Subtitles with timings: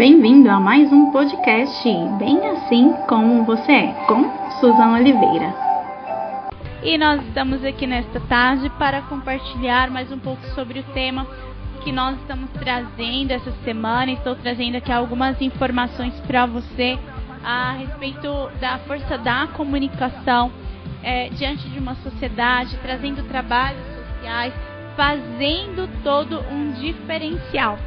[0.00, 1.86] Bem-vindo a mais um podcast
[2.18, 5.54] Bem Assim Como Você É, com Suzana Oliveira.
[6.82, 11.26] E nós estamos aqui nesta tarde para compartilhar mais um pouco sobre o tema
[11.84, 14.12] que nós estamos trazendo essa semana.
[14.12, 16.98] Estou trazendo aqui algumas informações para você
[17.44, 20.50] a respeito da força da comunicação
[21.02, 24.54] é, diante de uma sociedade, trazendo trabalhos sociais,
[24.96, 27.78] fazendo todo um diferencial.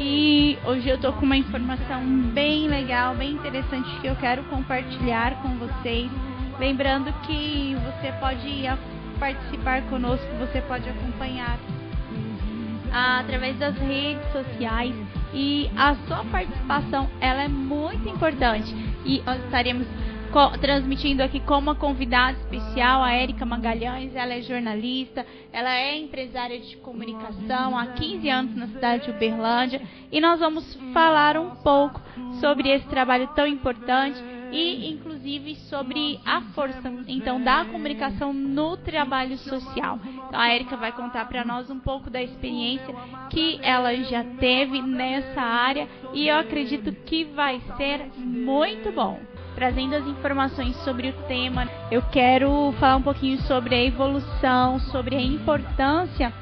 [0.00, 5.42] E hoje eu tô com uma informação bem legal, bem interessante que eu quero compartilhar
[5.42, 6.08] com vocês.
[6.56, 8.62] Lembrando que você pode
[9.18, 11.58] participar conosco, você pode acompanhar
[12.92, 14.94] através das redes sociais
[15.34, 18.72] e a sua participação ela é muito importante
[19.04, 19.86] e nós estaremos
[20.60, 24.14] transmitindo aqui com uma convidada especial, a Érica Magalhães.
[24.14, 29.80] Ela é jornalista, ela é empresária de comunicação há 15 anos na cidade de Uberlândia.
[30.10, 32.00] E nós vamos falar um pouco
[32.40, 39.36] sobre esse trabalho tão importante e, inclusive, sobre a força então da comunicação no trabalho
[39.38, 39.98] social.
[40.28, 42.94] Então, a Érica vai contar para nós um pouco da experiência
[43.30, 49.20] que ela já teve nessa área e eu acredito que vai ser muito bom
[49.58, 51.68] trazendo as informações sobre o tema.
[51.90, 56.32] Eu quero falar um pouquinho sobre a evolução, sobre a importância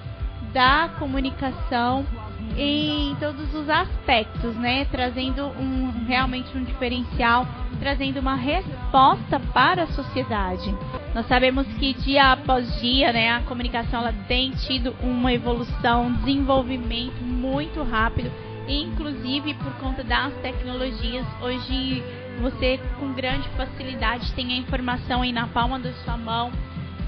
[0.53, 2.05] da comunicação
[2.59, 4.85] em todos os aspectos, né?
[4.91, 7.47] Trazendo um realmente um diferencial,
[7.81, 10.75] trazendo uma resposta para a sociedade.
[11.15, 16.13] Nós sabemos que dia após dia, né, a comunicação ela tem tido uma evolução, um
[16.13, 18.31] desenvolvimento muito rápido,
[18.69, 21.27] inclusive por conta das tecnologias.
[21.41, 22.05] Hoje
[22.41, 26.53] você com grande facilidade tem a informação aí na palma da sua mão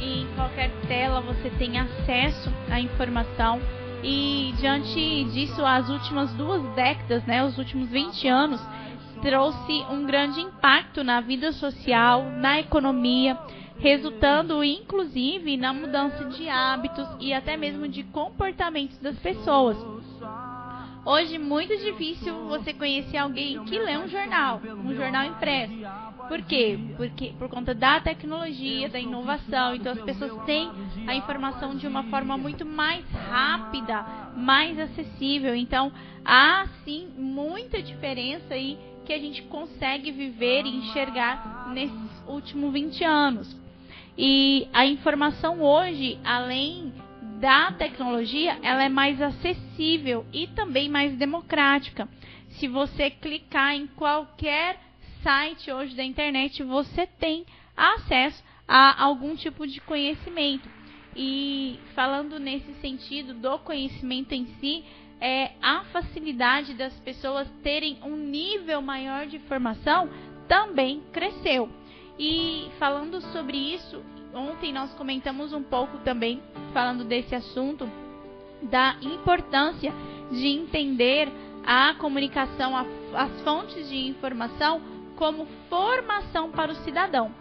[0.00, 3.60] e em qualquer tela você tem acesso à informação.
[4.02, 8.60] E diante disso, as últimas duas décadas, né, os últimos 20 anos,
[9.20, 13.36] trouxe um grande impacto na vida social, na economia,
[13.78, 19.98] resultando inclusive na mudança de hábitos e até mesmo de comportamentos das pessoas.
[21.05, 25.75] Hoje muito difícil você conhecer alguém que lê um jornal, um jornal impresso.
[26.29, 26.79] Por quê?
[26.97, 30.70] Porque por conta da tecnologia, da inovação, então as pessoas têm
[31.07, 34.05] a informação de uma forma muito mais rápida,
[34.36, 35.55] mais acessível.
[35.55, 35.91] Então
[36.25, 43.05] há sim muita diferença aí que a gente consegue viver e enxergar nesses últimos 20
[43.05, 43.57] anos.
[44.19, 46.92] E a informação hoje, além
[47.38, 52.08] da tecnologia, ela é mais acessível e também mais democrática.
[52.50, 54.80] Se você clicar em qualquer
[55.22, 60.68] site hoje da internet, você tem acesso a algum tipo de conhecimento.
[61.14, 64.84] E falando nesse sentido do conhecimento em si,
[65.20, 70.08] é a facilidade das pessoas terem um nível maior de formação
[70.48, 71.68] também cresceu.
[72.18, 74.02] E falando sobre isso,
[74.38, 76.40] ontem nós comentamos um pouco também,
[76.72, 77.90] falando desse assunto,
[78.62, 79.92] da importância
[80.30, 81.28] de entender
[81.66, 82.84] a comunicação, a,
[83.14, 84.80] as fontes de informação
[85.16, 87.32] como formação para o cidadão.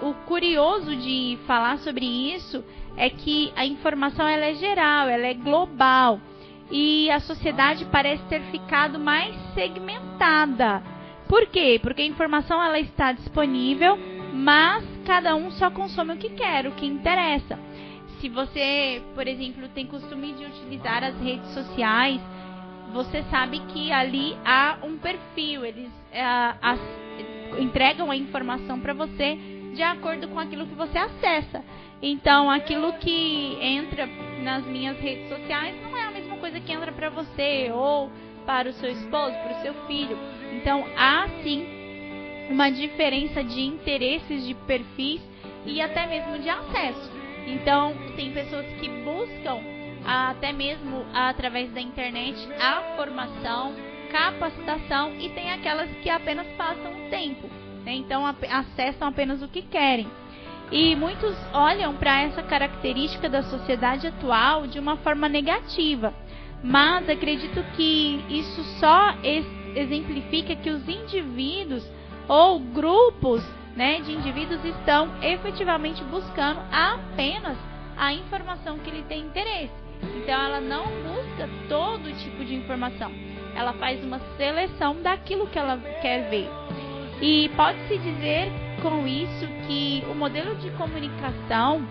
[0.00, 2.64] O curioso de falar sobre isso
[2.96, 6.20] é que a informação ela é geral, ela é global
[6.70, 10.82] e a sociedade parece ter ficado mais segmentada.
[11.28, 11.78] Por quê?
[11.80, 13.96] Porque a informação ela está disponível
[14.32, 17.58] mas cada um só consome o que quer, o que interessa.
[18.20, 22.20] Se você, por exemplo, tem costume de utilizar as redes sociais,
[22.92, 26.80] você sabe que ali há um perfil, eles uh, as,
[27.58, 29.38] entregam a informação para você
[29.74, 31.64] de acordo com aquilo que você acessa.
[32.00, 34.06] Então, aquilo que entra
[34.42, 38.10] nas minhas redes sociais não é a mesma coisa que entra para você ou
[38.44, 40.18] para o seu esposo, para o seu filho.
[40.52, 41.81] Então, há sim
[42.52, 45.22] uma diferença de interesses, de perfis
[45.64, 47.10] e até mesmo de acesso.
[47.46, 49.58] Então, tem pessoas que buscam
[50.04, 53.72] até mesmo através da internet a formação,
[54.10, 57.48] capacitação e tem aquelas que apenas passam o tempo,
[57.84, 57.94] né?
[57.94, 60.06] então acessam apenas o que querem.
[60.70, 66.12] E muitos olham para essa característica da sociedade atual de uma forma negativa,
[66.62, 69.14] mas acredito que isso só
[69.74, 71.84] exemplifica que os indivíduos
[72.28, 73.42] ou grupos
[73.76, 77.56] né, de indivíduos estão efetivamente buscando apenas
[77.96, 79.72] a informação que ele tem interesse.
[80.16, 83.12] Então ela não busca todo tipo de informação.
[83.54, 86.48] Ela faz uma seleção daquilo que ela quer ver.
[87.20, 88.50] E pode-se dizer
[88.82, 91.86] com isso que o modelo de comunicação,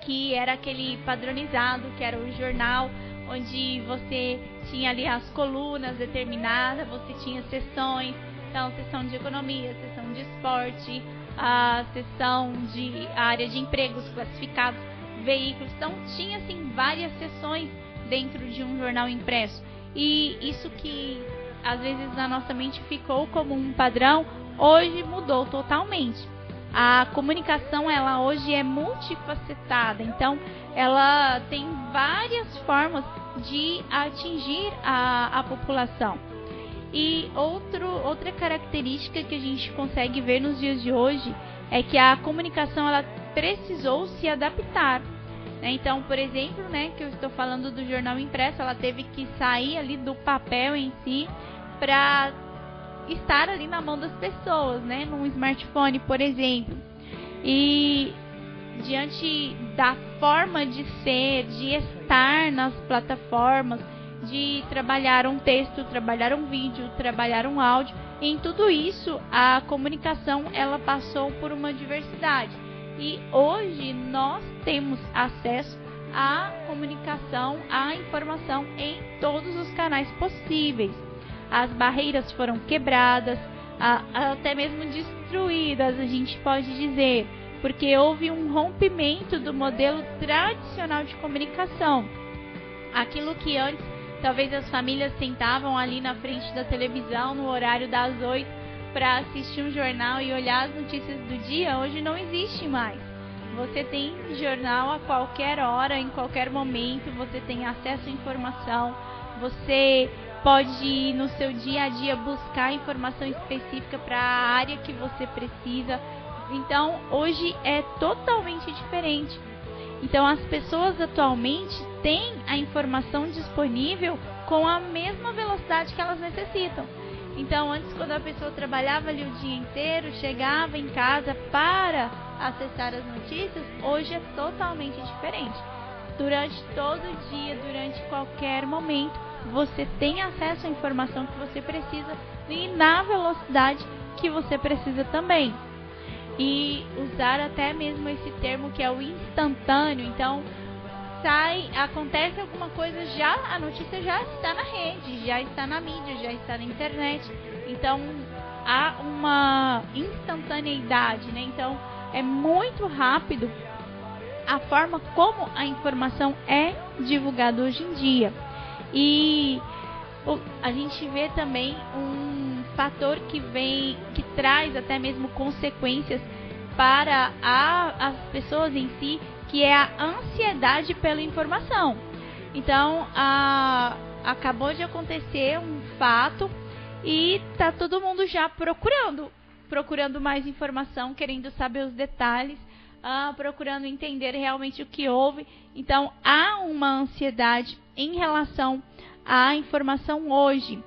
[0.00, 2.90] que era aquele padronizado, que era o jornal,
[3.28, 4.40] onde você
[4.70, 8.14] tinha ali as colunas determinadas, você tinha sessões,
[8.52, 11.02] então sessão de economia, sessão de esporte,
[11.38, 14.78] a sessão de área de empregos classificados,
[15.24, 17.70] veículos, então tinha assim várias sessões
[18.10, 19.64] dentro de um jornal impresso.
[19.96, 21.24] E isso que
[21.64, 24.26] às vezes na nossa mente ficou como um padrão,
[24.58, 26.20] hoje mudou totalmente.
[26.74, 30.38] A comunicação ela hoje é multifacetada, então
[30.74, 33.04] ela tem várias formas
[33.48, 36.31] de atingir a, a população.
[36.92, 41.34] E outro, outra característica que a gente consegue ver nos dias de hoje
[41.70, 43.02] é que a comunicação ela
[43.34, 45.00] precisou se adaptar.
[45.62, 45.70] Né?
[45.72, 49.78] Então, por exemplo, né, que eu estou falando do jornal impresso, ela teve que sair
[49.78, 51.26] ali do papel em si
[51.78, 52.32] para
[53.08, 56.76] estar ali na mão das pessoas, né, num smartphone, por exemplo.
[57.42, 58.12] E
[58.84, 63.80] diante da forma de ser, de estar nas plataformas,
[64.22, 67.94] de trabalhar um texto, trabalhar um vídeo, trabalhar um áudio.
[68.20, 72.52] Em tudo isso, a comunicação ela passou por uma diversidade.
[72.98, 75.78] E hoje nós temos acesso
[76.14, 80.92] à comunicação, à informação em todos os canais possíveis.
[81.50, 83.38] As barreiras foram quebradas,
[84.14, 87.26] até mesmo destruídas, a gente pode dizer
[87.60, 92.04] porque houve um rompimento do modelo tradicional de comunicação.
[92.92, 93.91] Aquilo que antes
[94.22, 98.48] talvez as famílias sentavam ali na frente da televisão no horário das oito
[98.92, 103.00] para assistir um jornal e olhar as notícias do dia, hoje não existe mais.
[103.56, 108.94] Você tem jornal a qualquer hora, em qualquer momento, você tem acesso à informação,
[109.40, 110.10] você
[110.42, 116.00] pode no seu dia a dia buscar informação específica para a área que você precisa.
[116.50, 119.38] Então, hoje é totalmente diferente.
[120.02, 126.84] Então, as pessoas atualmente têm a informação disponível com a mesma velocidade que elas necessitam.
[127.36, 132.10] Então, antes, quando a pessoa trabalhava ali o dia inteiro, chegava em casa para
[132.40, 135.56] acessar as notícias, hoje é totalmente diferente.
[136.18, 139.18] Durante todo o dia, durante qualquer momento,
[139.50, 142.16] você tem acesso à informação que você precisa
[142.48, 143.84] e na velocidade
[144.18, 145.54] que você precisa também
[146.42, 150.06] e usar até mesmo esse termo que é o instantâneo.
[150.06, 150.42] Então,
[151.22, 156.16] sai, acontece alguma coisa, já a notícia já está na rede, já está na mídia,
[156.20, 157.22] já está na internet.
[157.68, 158.00] Então,
[158.66, 161.42] há uma instantaneidade, né?
[161.42, 161.78] Então,
[162.12, 163.48] é muito rápido
[164.46, 168.32] a forma como a informação é divulgada hoje em dia.
[168.92, 169.62] E
[170.60, 176.20] a gente vê também um fator que vem, que traz até mesmo consequências
[176.76, 181.96] para a, as pessoas em si, que é a ansiedade pela informação.
[182.54, 186.50] Então, a, acabou de acontecer um fato
[187.04, 189.30] e tá todo mundo já procurando,
[189.68, 192.58] procurando mais informação, querendo saber os detalhes,
[193.02, 195.46] uh, procurando entender realmente o que houve.
[195.74, 198.82] Então, há uma ansiedade em relação
[199.24, 200.82] à informação hoje.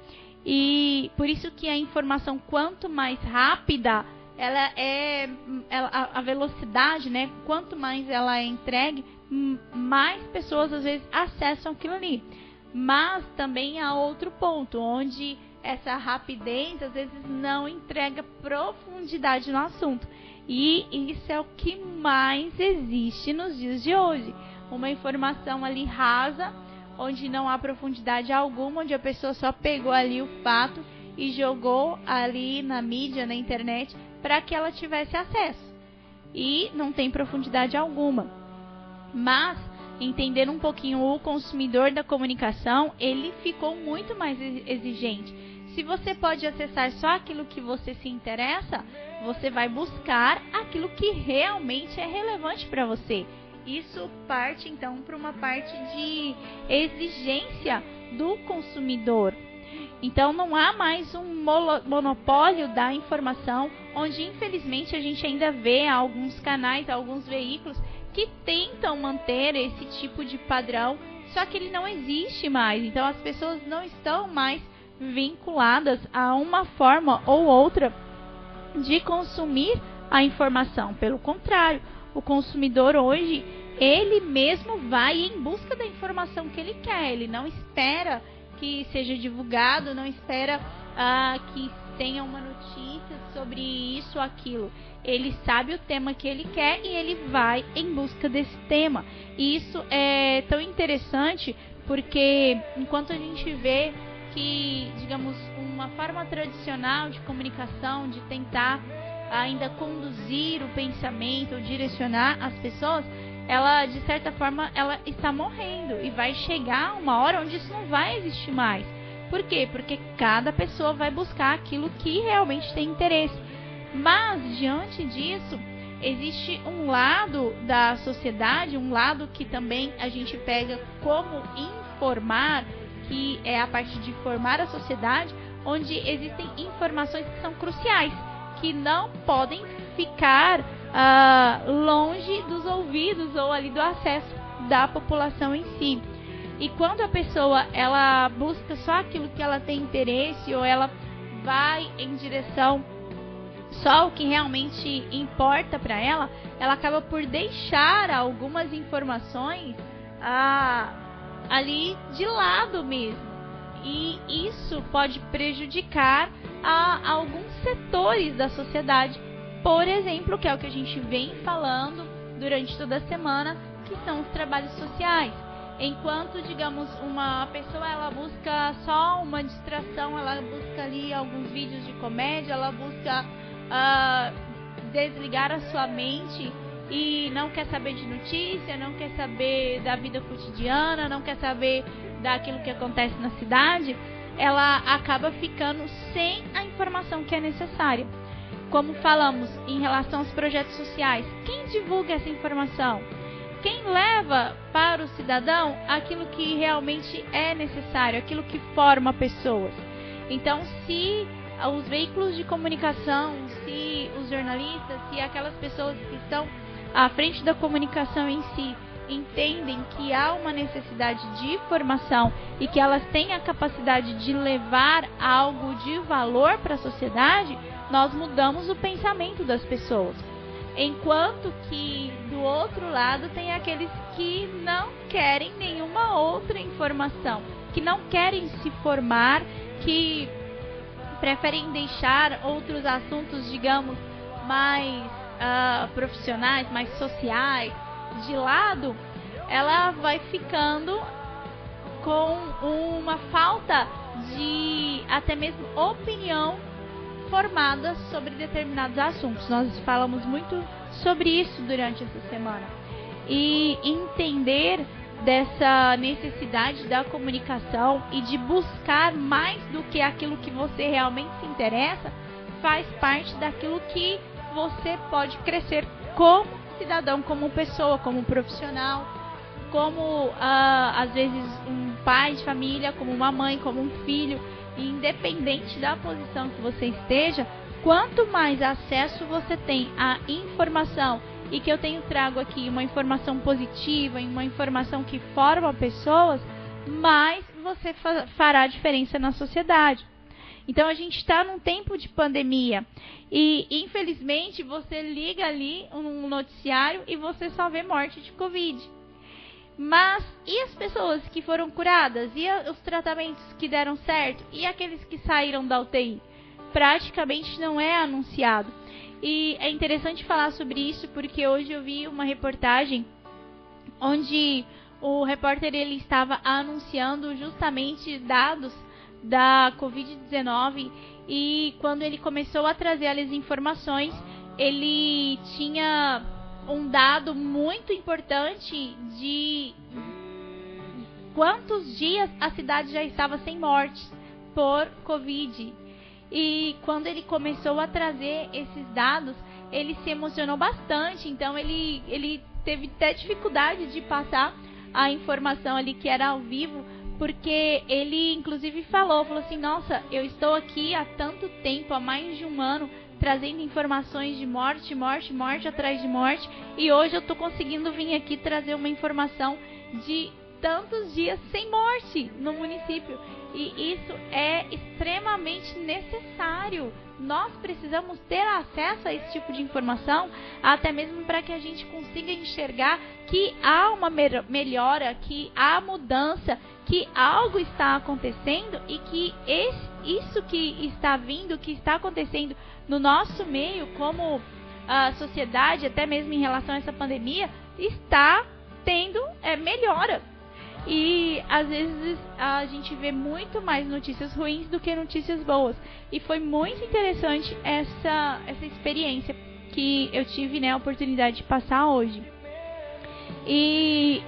[0.45, 4.05] E por isso que a informação quanto mais rápida,
[4.37, 5.27] ela é
[5.69, 7.31] ela, a, velocidade, né?
[7.45, 9.03] Quanto mais ela é entregue,
[9.73, 12.23] mais pessoas às vezes acessam aquilo ali.
[12.73, 20.07] Mas também há outro ponto onde essa rapidez às vezes não entrega profundidade no assunto.
[20.47, 24.35] E isso é o que mais existe nos dias de hoje.
[24.69, 26.53] Uma informação ali rasa
[26.97, 30.83] onde não há profundidade alguma, onde a pessoa só pegou ali o fato
[31.17, 35.73] e jogou ali na mídia, na internet, para que ela tivesse acesso.
[36.33, 38.27] E não tem profundidade alguma.
[39.13, 39.57] Mas,
[39.99, 44.37] entender um pouquinho o consumidor da comunicação, ele ficou muito mais
[44.67, 45.33] exigente.
[45.73, 48.83] Se você pode acessar só aquilo que você se interessa,
[49.25, 53.25] você vai buscar aquilo que realmente é relevante para você
[53.65, 56.35] isso parte então para uma parte de
[56.69, 57.83] exigência
[58.17, 59.33] do consumidor.
[60.01, 61.43] Então não há mais um
[61.85, 67.81] monopólio da informação, onde infelizmente a gente ainda vê alguns canais, alguns veículos
[68.13, 70.97] que tentam manter esse tipo de padrão,
[71.33, 72.83] só que ele não existe mais.
[72.83, 74.61] Então as pessoas não estão mais
[74.99, 77.93] vinculadas a uma forma ou outra
[78.75, 80.93] de consumir a informação.
[80.93, 81.81] Pelo contrário,
[82.15, 83.45] o consumidor hoje,
[83.77, 87.11] ele mesmo vai em busca da informação que ele quer.
[87.11, 88.21] Ele não espera
[88.57, 90.61] que seja divulgado, não espera
[90.97, 94.71] ah, que tenha uma notícia sobre isso ou aquilo.
[95.03, 99.05] Ele sabe o tema que ele quer e ele vai em busca desse tema.
[99.37, 101.53] E isso é tão interessante
[101.85, 103.93] porque enquanto a gente vê
[104.33, 108.81] que, digamos, uma forma tradicional de comunicação, de tentar
[109.31, 113.05] ainda conduzir o pensamento, direcionar as pessoas,
[113.47, 117.85] ela de certa forma ela está morrendo e vai chegar uma hora onde isso não
[117.85, 118.85] vai existir mais.
[119.29, 119.67] Por quê?
[119.71, 123.37] Porque cada pessoa vai buscar aquilo que realmente tem interesse.
[123.93, 125.59] Mas diante disso,
[126.01, 131.41] existe um lado da sociedade, um lado que também a gente pega como
[131.97, 132.65] informar,
[133.07, 135.33] que é a parte de formar a sociedade,
[135.65, 138.13] onde existem informações que são cruciais,
[138.59, 139.63] que não podem
[139.95, 144.35] ficar uh, longe dos ouvidos ou ali do acesso
[144.67, 146.01] da população em si.
[146.59, 150.89] E quando a pessoa ela busca só aquilo que ela tem interesse ou ela
[151.43, 152.83] vai em direção
[153.83, 159.75] só o que realmente importa para ela, ela acaba por deixar algumas informações
[160.21, 160.93] ah,
[161.49, 163.24] ali de lado mesmo.
[163.87, 166.31] E isso pode prejudicar
[166.63, 169.19] a, a alguns setores da sociedade,
[169.61, 172.03] por exemplo, que é o que a gente vem falando
[172.39, 175.31] durante toda a semana, que são os trabalhos sociais.
[175.79, 181.93] Enquanto, digamos, uma pessoa ela busca só uma distração, ela busca ali alguns vídeos de
[181.93, 186.51] comédia, ela busca uh, desligar a sua mente
[186.89, 191.83] e não quer saber de notícia, não quer saber da vida cotidiana, não quer saber
[192.21, 193.95] daquilo que acontece na cidade,
[194.37, 198.05] ela acaba ficando sem a informação que é necessária.
[198.69, 203.01] Como falamos em relação aos projetos sociais, quem divulga essa informação?
[203.61, 209.73] Quem leva para o cidadão aquilo que realmente é necessário, aquilo que forma pessoas?
[210.29, 211.27] Então, se
[211.73, 216.47] os veículos de comunicação, se os jornalistas, se aquelas pessoas que estão
[216.95, 218.75] à frente da comunicação em si
[219.09, 225.07] entendem que há uma necessidade de formação e que elas têm a capacidade de levar
[225.19, 227.55] algo de valor para a sociedade,
[227.91, 230.15] nós mudamos o pensamento das pessoas.
[230.77, 237.41] Enquanto que do outro lado tem aqueles que não querem nenhuma outra informação,
[237.73, 239.41] que não querem se formar,
[239.81, 240.27] que
[241.19, 243.97] preferem deixar outros assuntos, digamos,
[244.45, 247.73] mais uh, profissionais, mais sociais,
[248.25, 248.95] de lado,
[249.49, 250.99] ela vai ficando
[252.03, 252.37] com
[252.97, 253.87] uma falta
[254.29, 256.57] de até mesmo opinião
[257.29, 259.49] formada sobre determinados assuntos.
[259.49, 260.63] Nós falamos muito
[261.03, 262.65] sobre isso durante essa semana.
[263.27, 264.85] E entender
[265.23, 271.45] dessa necessidade da comunicação e de buscar mais do que aquilo que você realmente se
[271.47, 272.11] interessa,
[272.61, 274.19] faz parte daquilo que
[274.55, 275.85] você pode crescer
[276.15, 279.05] como cidadão, como pessoa, como profissional,
[279.69, 284.39] como ah, às vezes um pai de família, como uma mãe, como um filho,
[284.77, 287.45] independente da posição que você esteja,
[287.83, 291.21] quanto mais acesso você tem à informação
[291.51, 296.41] e que eu tenho trago aqui uma informação positiva, uma informação que forma pessoas,
[296.87, 297.93] mais você
[298.37, 300.05] fará diferença na sociedade.
[300.67, 302.85] Então a gente está num tempo de pandemia
[303.31, 308.79] e infelizmente você liga ali um noticiário e você só vê morte de Covid.
[309.77, 312.31] Mas e as pessoas que foram curadas?
[312.35, 314.43] E os tratamentos que deram certo?
[314.51, 316.21] E aqueles que saíram da UTI?
[316.71, 318.71] Praticamente não é anunciado.
[319.21, 323.05] E é interessante falar sobre isso porque hoje eu vi uma reportagem
[323.99, 324.65] onde
[325.01, 328.73] o repórter ele estava anunciando justamente dados
[329.25, 330.91] da Covid-19
[331.27, 334.13] e quando ele começou a trazer as informações,
[334.57, 336.21] ele tinha
[336.67, 339.73] um dado muito importante de
[341.33, 344.11] quantos dias a cidade já estava sem mortes
[344.53, 345.73] por Covid.
[346.31, 349.35] E quando ele começou a trazer esses dados,
[349.71, 351.27] ele se emocionou bastante.
[351.27, 354.53] Então ele, ele teve até dificuldade de passar
[354.93, 356.83] a informação ali que era ao vivo,
[357.17, 362.37] porque ele inclusive falou, falou assim, nossa, eu estou aqui há tanto tempo, há mais
[362.37, 367.21] de um ano, trazendo informações de morte, morte, morte atrás de morte, e hoje eu
[367.21, 369.57] estou conseguindo vir aqui trazer uma informação
[370.05, 370.29] de
[370.61, 373.19] tantos dias sem morte no município.
[373.53, 376.91] E isso é extremamente necessário.
[377.17, 380.29] Nós precisamos ter acesso a esse tipo de informação,
[380.61, 386.59] até mesmo para que a gente consiga enxergar que há uma melhora, que há mudança,
[386.85, 392.55] que algo está acontecendo e que esse, isso que está vindo, que está acontecendo
[392.87, 394.41] no nosso meio, como
[394.87, 398.45] a sociedade, até mesmo em relação a essa pandemia, está
[398.83, 400.21] tendo é, melhora
[400.87, 405.75] e às vezes a gente vê muito mais notícias ruins do que notícias boas.
[406.11, 409.35] E foi muito interessante essa, essa experiência
[409.71, 412.21] que eu tive né, a oportunidade de passar hoje.
[413.47, 414.21] E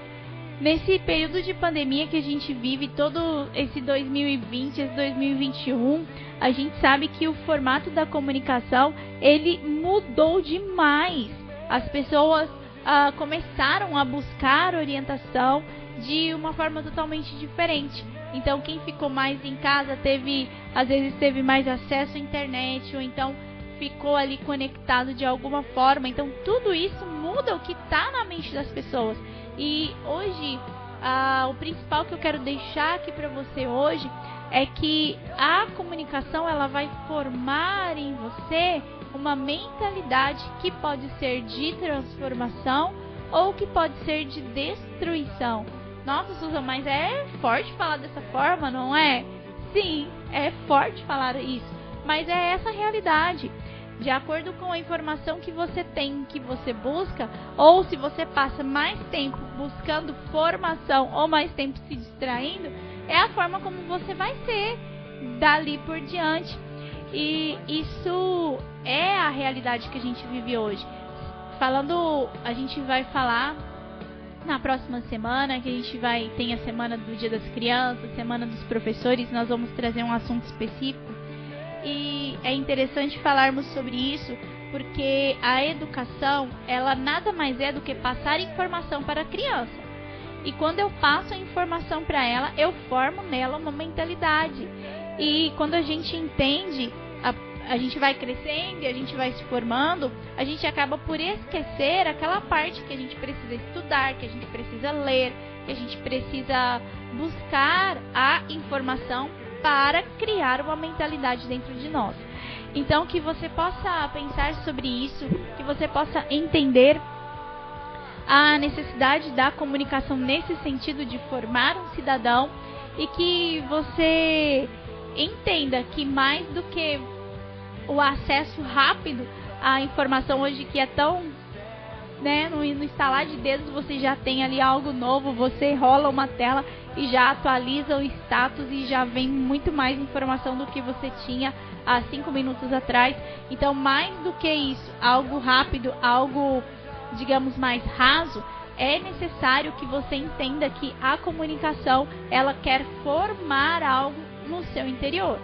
[0.59, 6.05] nesse período de pandemia que a gente vive, todo esse 2020, esse 2021,
[6.41, 11.29] a gente sabe que o formato da comunicação ele mudou demais.
[11.69, 15.63] As pessoas uh, começaram a buscar orientação
[15.99, 18.03] de uma forma totalmente diferente.
[18.33, 23.01] Então, quem ficou mais em casa teve, às vezes, teve mais acesso à internet, ou
[23.01, 23.35] então
[23.79, 26.07] ficou ali conectado de alguma forma.
[26.07, 29.17] Então, tudo isso muda o que está na mente das pessoas.
[29.57, 30.59] E hoje,
[31.01, 34.09] ah, o principal que eu quero deixar aqui para você hoje
[34.51, 38.81] é que a comunicação ela vai formar em você
[39.13, 42.93] uma mentalidade que pode ser de transformação
[43.31, 45.65] ou que pode ser de destruição.
[46.07, 49.25] Nossa, Susan, mas é forte falar dessa forma, não é?
[49.73, 51.69] Sim, é forte falar isso,
[52.05, 53.51] mas é essa a realidade.
[53.99, 58.63] De acordo com a informação que você tem, que você busca, ou se você passa
[58.63, 62.71] mais tempo buscando formação ou mais tempo se distraindo,
[63.09, 64.79] é a forma como você vai ser
[65.41, 66.57] dali por diante.
[67.11, 70.87] E isso é a realidade que a gente vive hoje.
[71.59, 73.66] Falando, a gente vai falar
[74.47, 78.45] na próxima semana, que a gente vai tem a semana do Dia das Crianças, semana
[78.45, 81.13] dos professores, nós vamos trazer um assunto específico.
[81.83, 84.35] E é interessante falarmos sobre isso,
[84.71, 89.87] porque a educação, ela nada mais é do que passar informação para a criança.
[90.45, 94.67] E quando eu passo a informação para ela, eu formo nela uma mentalidade.
[95.19, 96.91] E quando a gente entende
[97.67, 102.07] a gente vai crescendo e a gente vai se formando, a gente acaba por esquecer
[102.07, 105.33] aquela parte que a gente precisa estudar, que a gente precisa ler,
[105.65, 106.81] que a gente precisa
[107.13, 109.29] buscar a informação
[109.61, 112.15] para criar uma mentalidade dentro de nós.
[112.73, 115.27] Então, que você possa pensar sobre isso,
[115.57, 116.99] que você possa entender
[118.27, 122.49] a necessidade da comunicação nesse sentido de formar um cidadão
[122.97, 124.69] e que você
[125.15, 126.99] entenda que mais do que
[127.87, 129.27] o acesso rápido
[129.61, 131.23] à informação hoje que é tão
[132.21, 136.27] né, no, no instalar de dedos você já tem ali algo novo, você rola uma
[136.27, 141.11] tela e já atualiza o status e já vem muito mais informação do que você
[141.25, 141.53] tinha
[141.85, 143.15] há cinco minutos atrás.
[143.51, 146.63] Então, mais do que isso, algo rápido, algo,
[147.13, 148.43] digamos, mais raso,
[148.77, 155.39] é necessário que você entenda que a comunicação ela quer formar algo no seu interior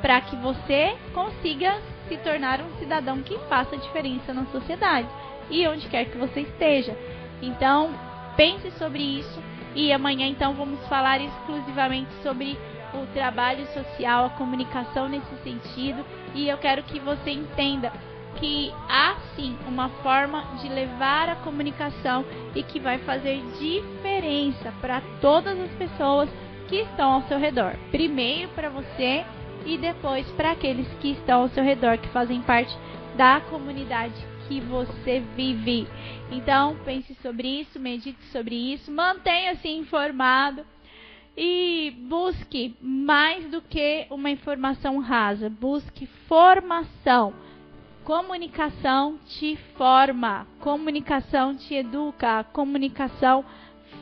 [0.00, 5.08] para que você consiga se tornar um cidadão que faça diferença na sociedade
[5.50, 6.96] e onde quer que você esteja.
[7.42, 7.90] Então,
[8.36, 9.40] pense sobre isso
[9.74, 12.58] e amanhã então vamos falar exclusivamente sobre
[12.92, 17.92] o trabalho social, a comunicação nesse sentido, e eu quero que você entenda
[18.36, 25.00] que há sim uma forma de levar a comunicação e que vai fazer diferença para
[25.20, 26.28] todas as pessoas
[26.68, 27.74] que estão ao seu redor.
[27.90, 29.24] Primeiro para você
[29.66, 32.76] e depois para aqueles que estão ao seu redor, que fazem parte
[33.16, 34.14] da comunidade
[34.48, 35.86] que você vive.
[36.30, 40.64] Então, pense sobre isso, medite sobre isso, mantenha-se informado
[41.36, 47.32] e busque mais do que uma informação rasa, busque formação.
[48.04, 53.44] Comunicação te forma, comunicação te educa, comunicação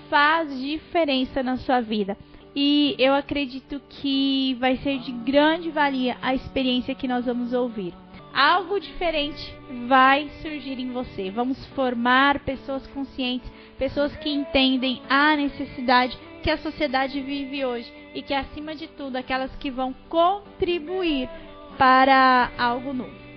[0.08, 2.16] faz diferença na sua vida
[2.60, 7.94] e eu acredito que vai ser de grande valia a experiência que nós vamos ouvir.
[8.34, 9.54] Algo diferente
[9.86, 11.30] vai surgir em você.
[11.30, 18.22] Vamos formar pessoas conscientes, pessoas que entendem a necessidade que a sociedade vive hoje e
[18.22, 21.30] que, acima de tudo, aquelas que vão contribuir
[21.78, 23.27] para algo novo.